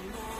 [0.00, 0.39] the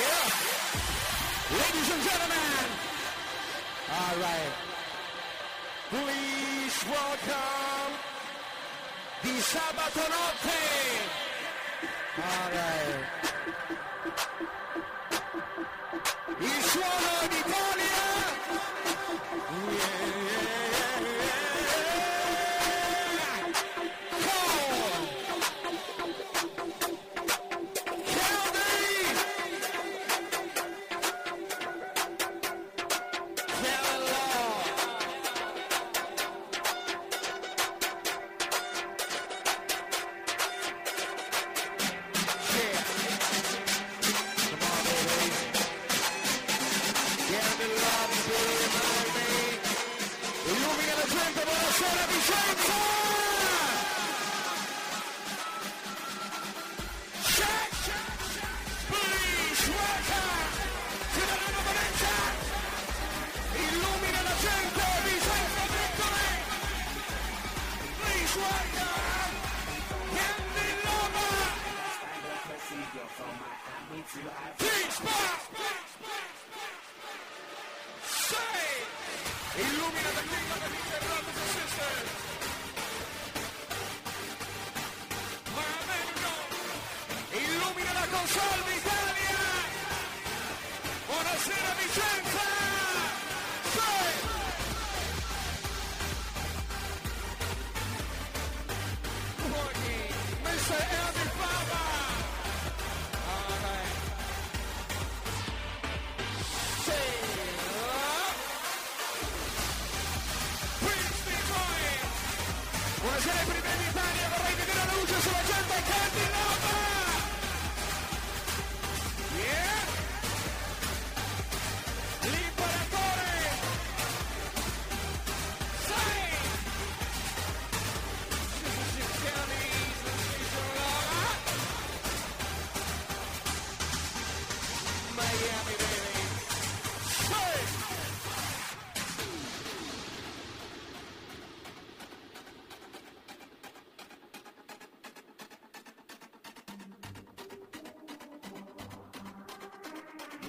[0.00, 0.28] Yeah.
[1.60, 2.64] Ladies and gentlemen.
[3.98, 4.52] All right.
[5.90, 7.92] Please welcome
[9.24, 10.60] the Sabato Notte.
[12.16, 13.04] All right.
[16.40, 17.99] Il suono d'Italia.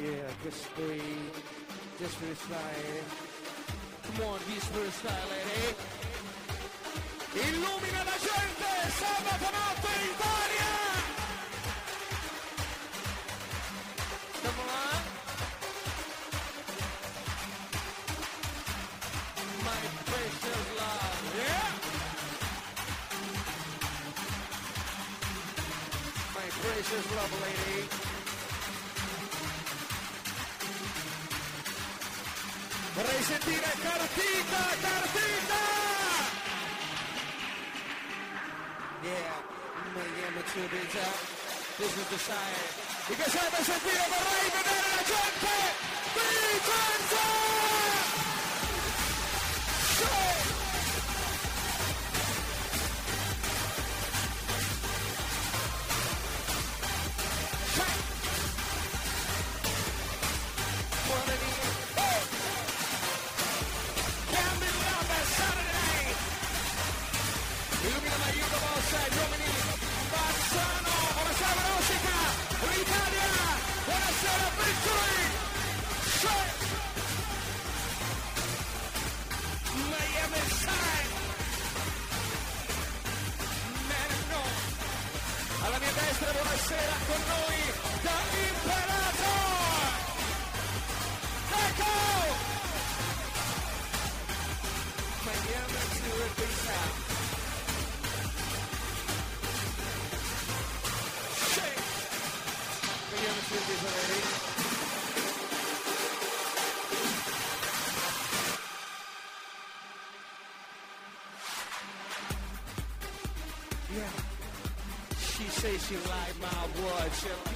[0.04, 1.32] Yeah, just speed.
[2.00, 3.06] Just for the style.
[4.02, 5.76] Come on, this for the style, lady.
[7.38, 10.74] Illumina la gente, sabato notte Italia!
[14.42, 15.02] Come on.
[19.68, 21.70] My precious love, yeah!
[26.34, 28.11] My precious love, lady.
[33.12, 35.62] Vorrei sentire Cartita, Cartita!
[39.04, 39.36] Yeah,
[39.94, 41.20] many amateur beats out.
[41.78, 42.56] This is the sign.
[43.10, 45.56] Mi piacerebbe sentire, vorrei vedere la gente!
[46.16, 47.91] Vincenzo!
[117.12, 117.51] chair.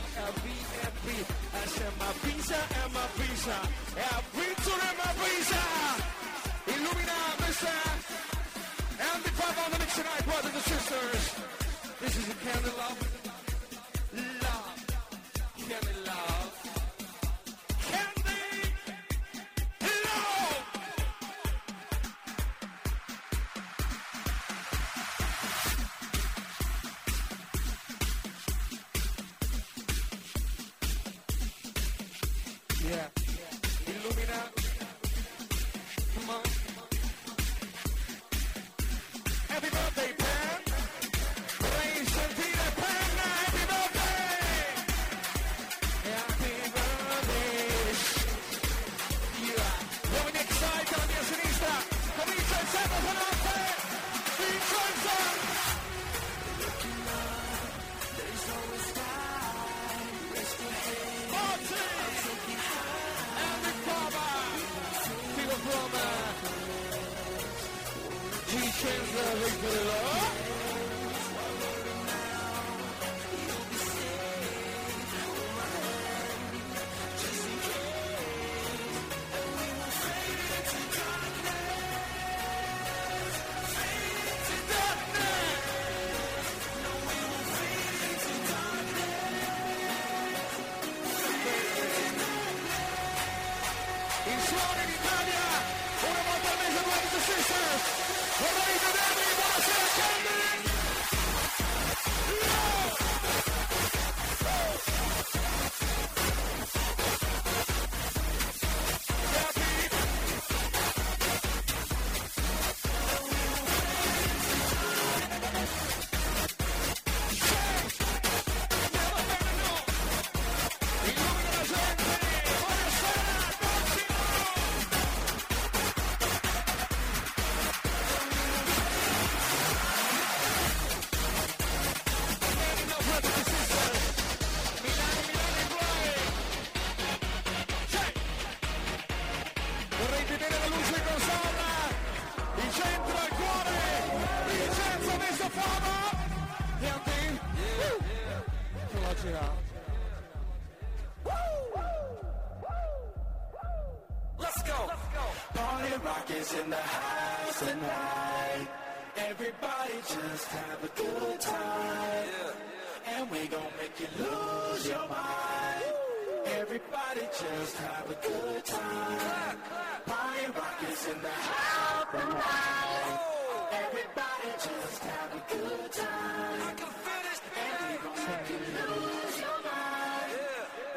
[32.87, 33.09] Yeah.
[33.87, 34.39] Illumina.
[36.13, 36.54] Come on.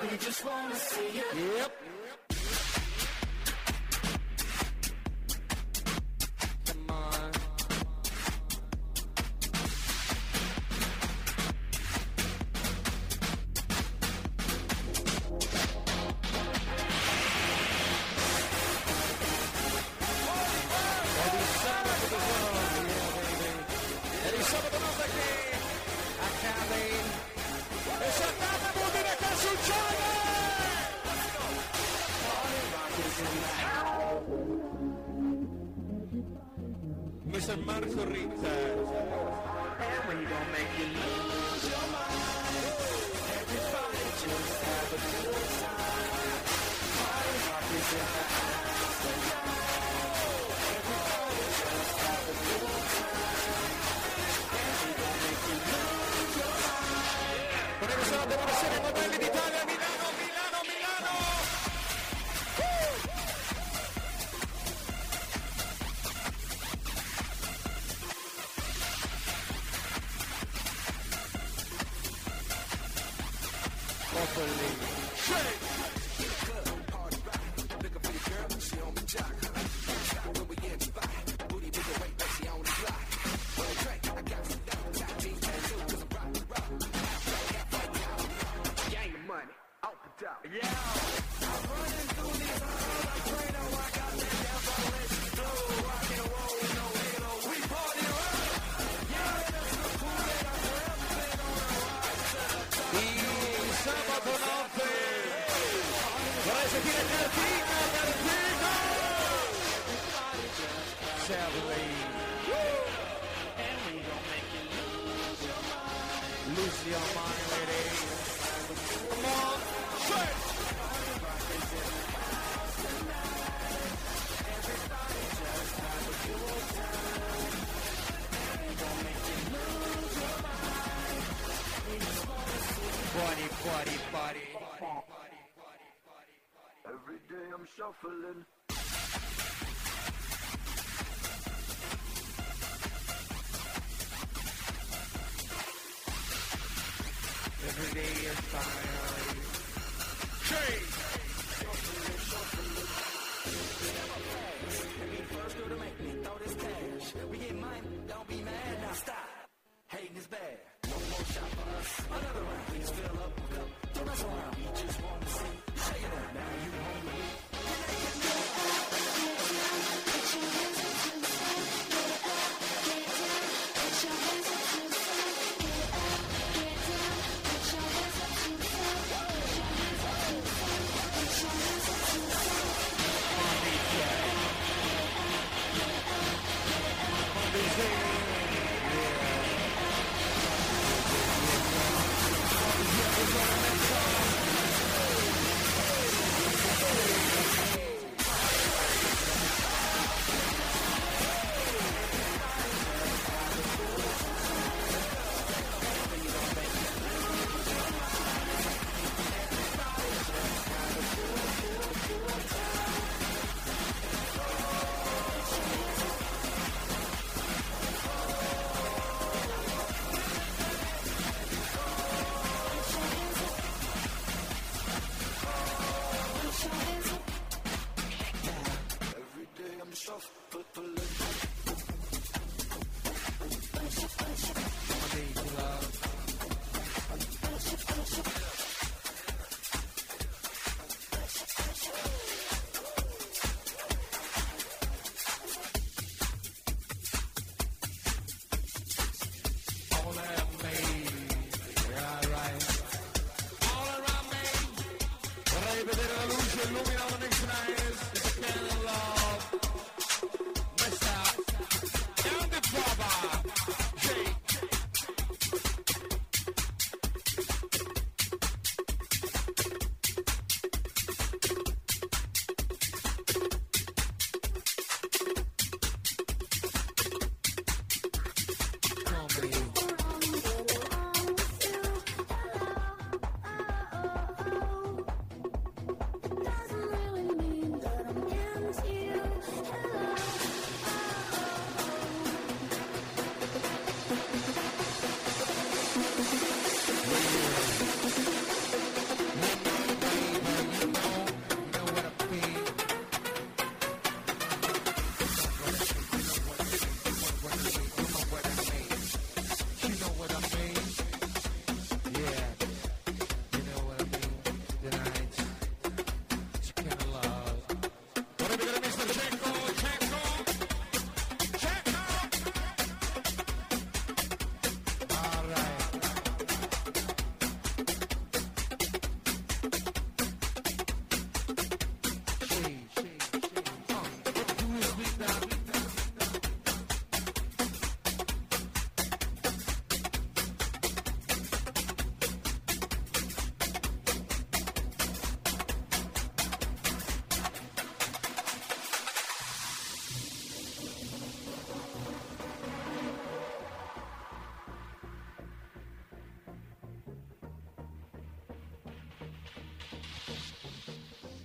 [0.00, 1.56] We just wanna see you.
[1.56, 1.72] Yep.
[137.88, 138.44] shuffling.
[147.68, 149.38] Every day is fine.
[150.48, 150.92] Change!
[151.56, 152.88] Shuffling, shuffling.
[155.10, 157.14] Be the first girl to make me throw this cash.
[157.30, 158.80] We get money, don't be mad.
[158.82, 159.16] Now stop.
[159.88, 160.58] Hating is bad.
[160.84, 162.00] One more shot for us.
[162.08, 162.66] Another round.
[162.66, 163.68] Please fill up a cup.
[163.94, 164.56] Don't mess around.
[164.56, 165.17] We just want.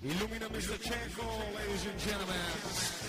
[0.03, 0.75] Illumina Mr.
[0.83, 1.23] Chanko,
[1.55, 3.02] ladies and gentlemen.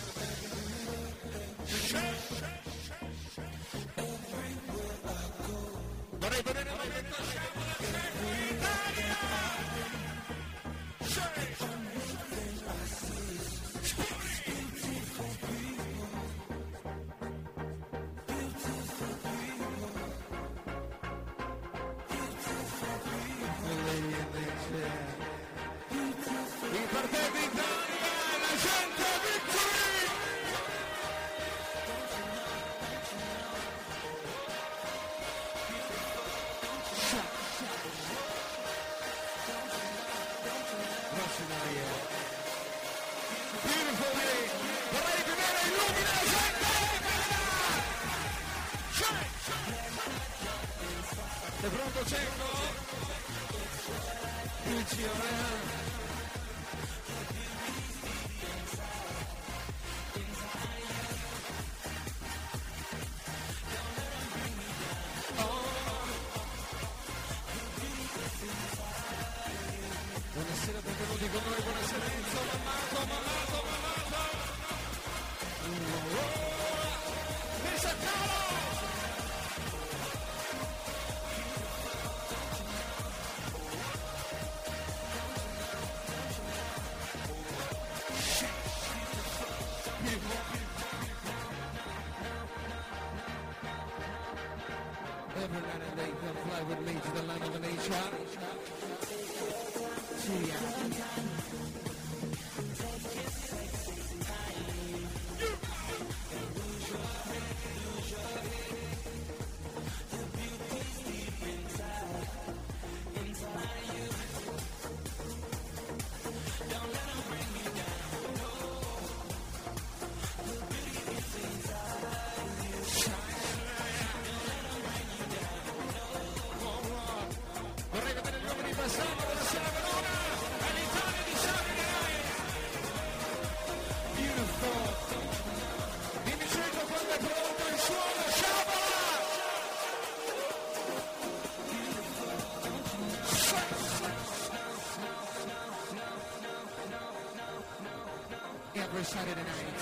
[149.05, 149.81] Saturday night.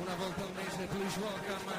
[0.00, 1.69] Una volta al mese, please welcome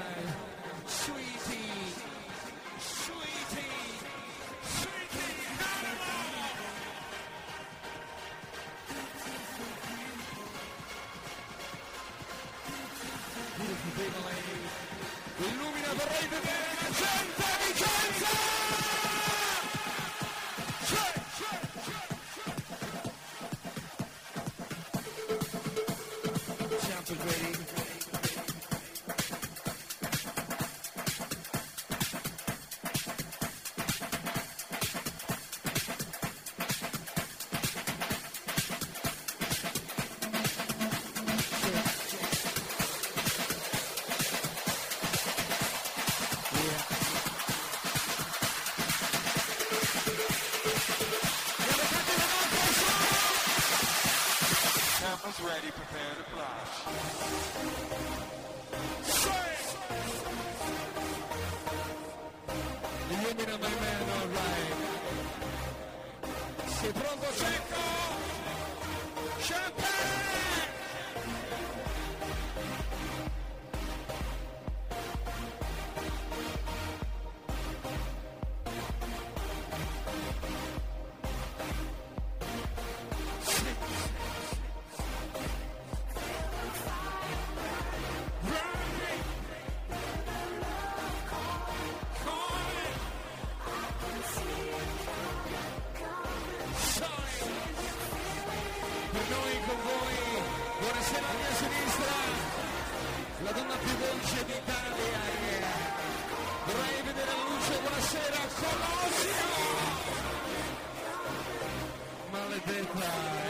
[112.32, 113.40] Maledetta!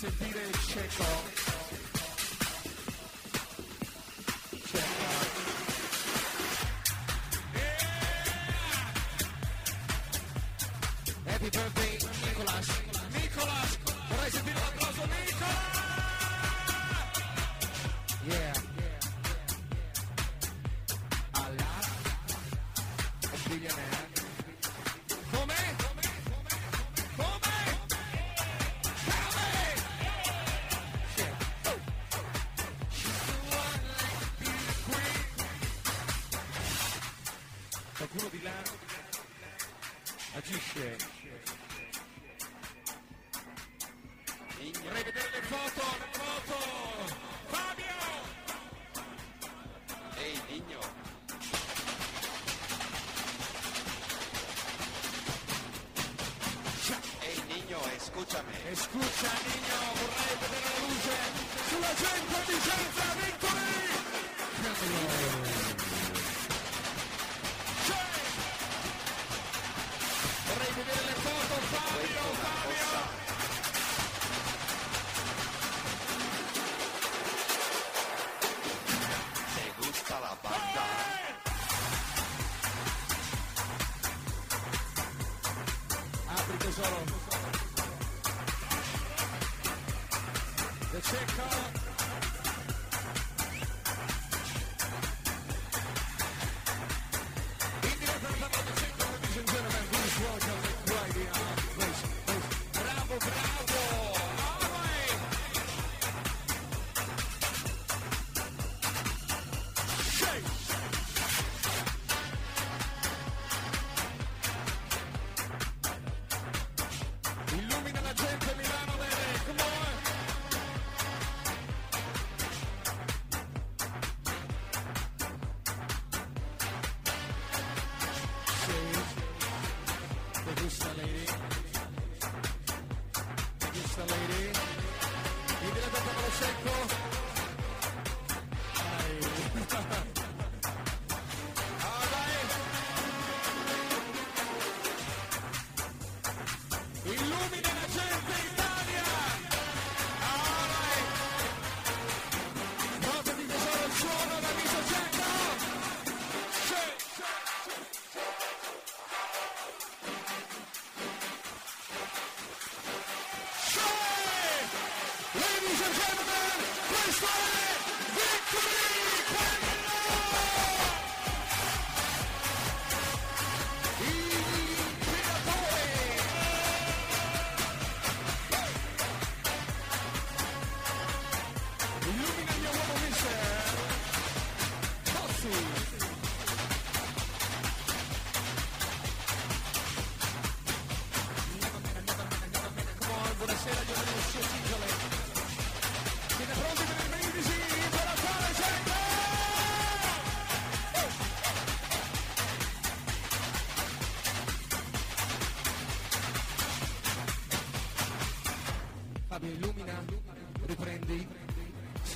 [0.00, 1.24] sentire check out.
[4.72, 5.28] Check out.
[7.54, 7.84] Yeah!
[11.26, 11.92] Happy birthday
[12.24, 12.68] Nicolas.
[13.12, 13.70] Nicolas,
[14.08, 15.68] vorrei sentire l'applauso Nicolas.
[18.26, 18.54] Yeah.
[21.34, 21.74] Allah.
[23.48, 24.08] Billionaire.
[24.14, 25.28] Eh.
[25.30, 25.79] Com'è?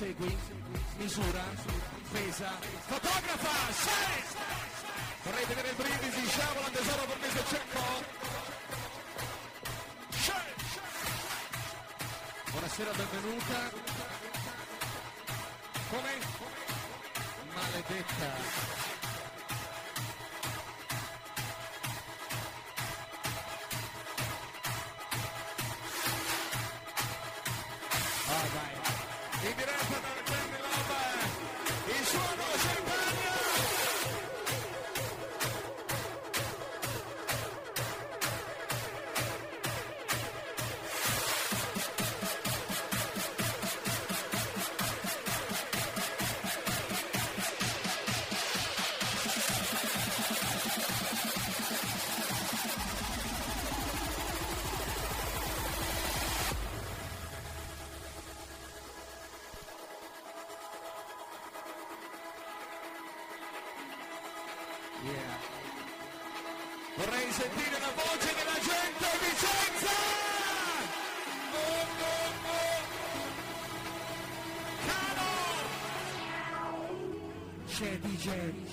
[0.05, 0.37] Segui,
[0.99, 1.43] misura,
[2.13, 2.51] pesa,
[2.85, 4.23] fotografa, sei!
[5.23, 7.81] Vorrei vedere il brindisi, sciavola, tesoro per me cecco.
[12.51, 13.71] Buonasera, benvenuta.
[15.89, 16.13] Come?
[17.55, 18.74] Maledetta.
[78.25, 78.64] Jerry.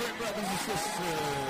[0.00, 1.49] great brothers and sisters.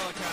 [0.00, 0.29] Please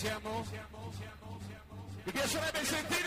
[0.00, 0.48] iniciamos.
[2.06, 2.99] Y que suene mi.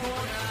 [0.00, 0.49] Corner.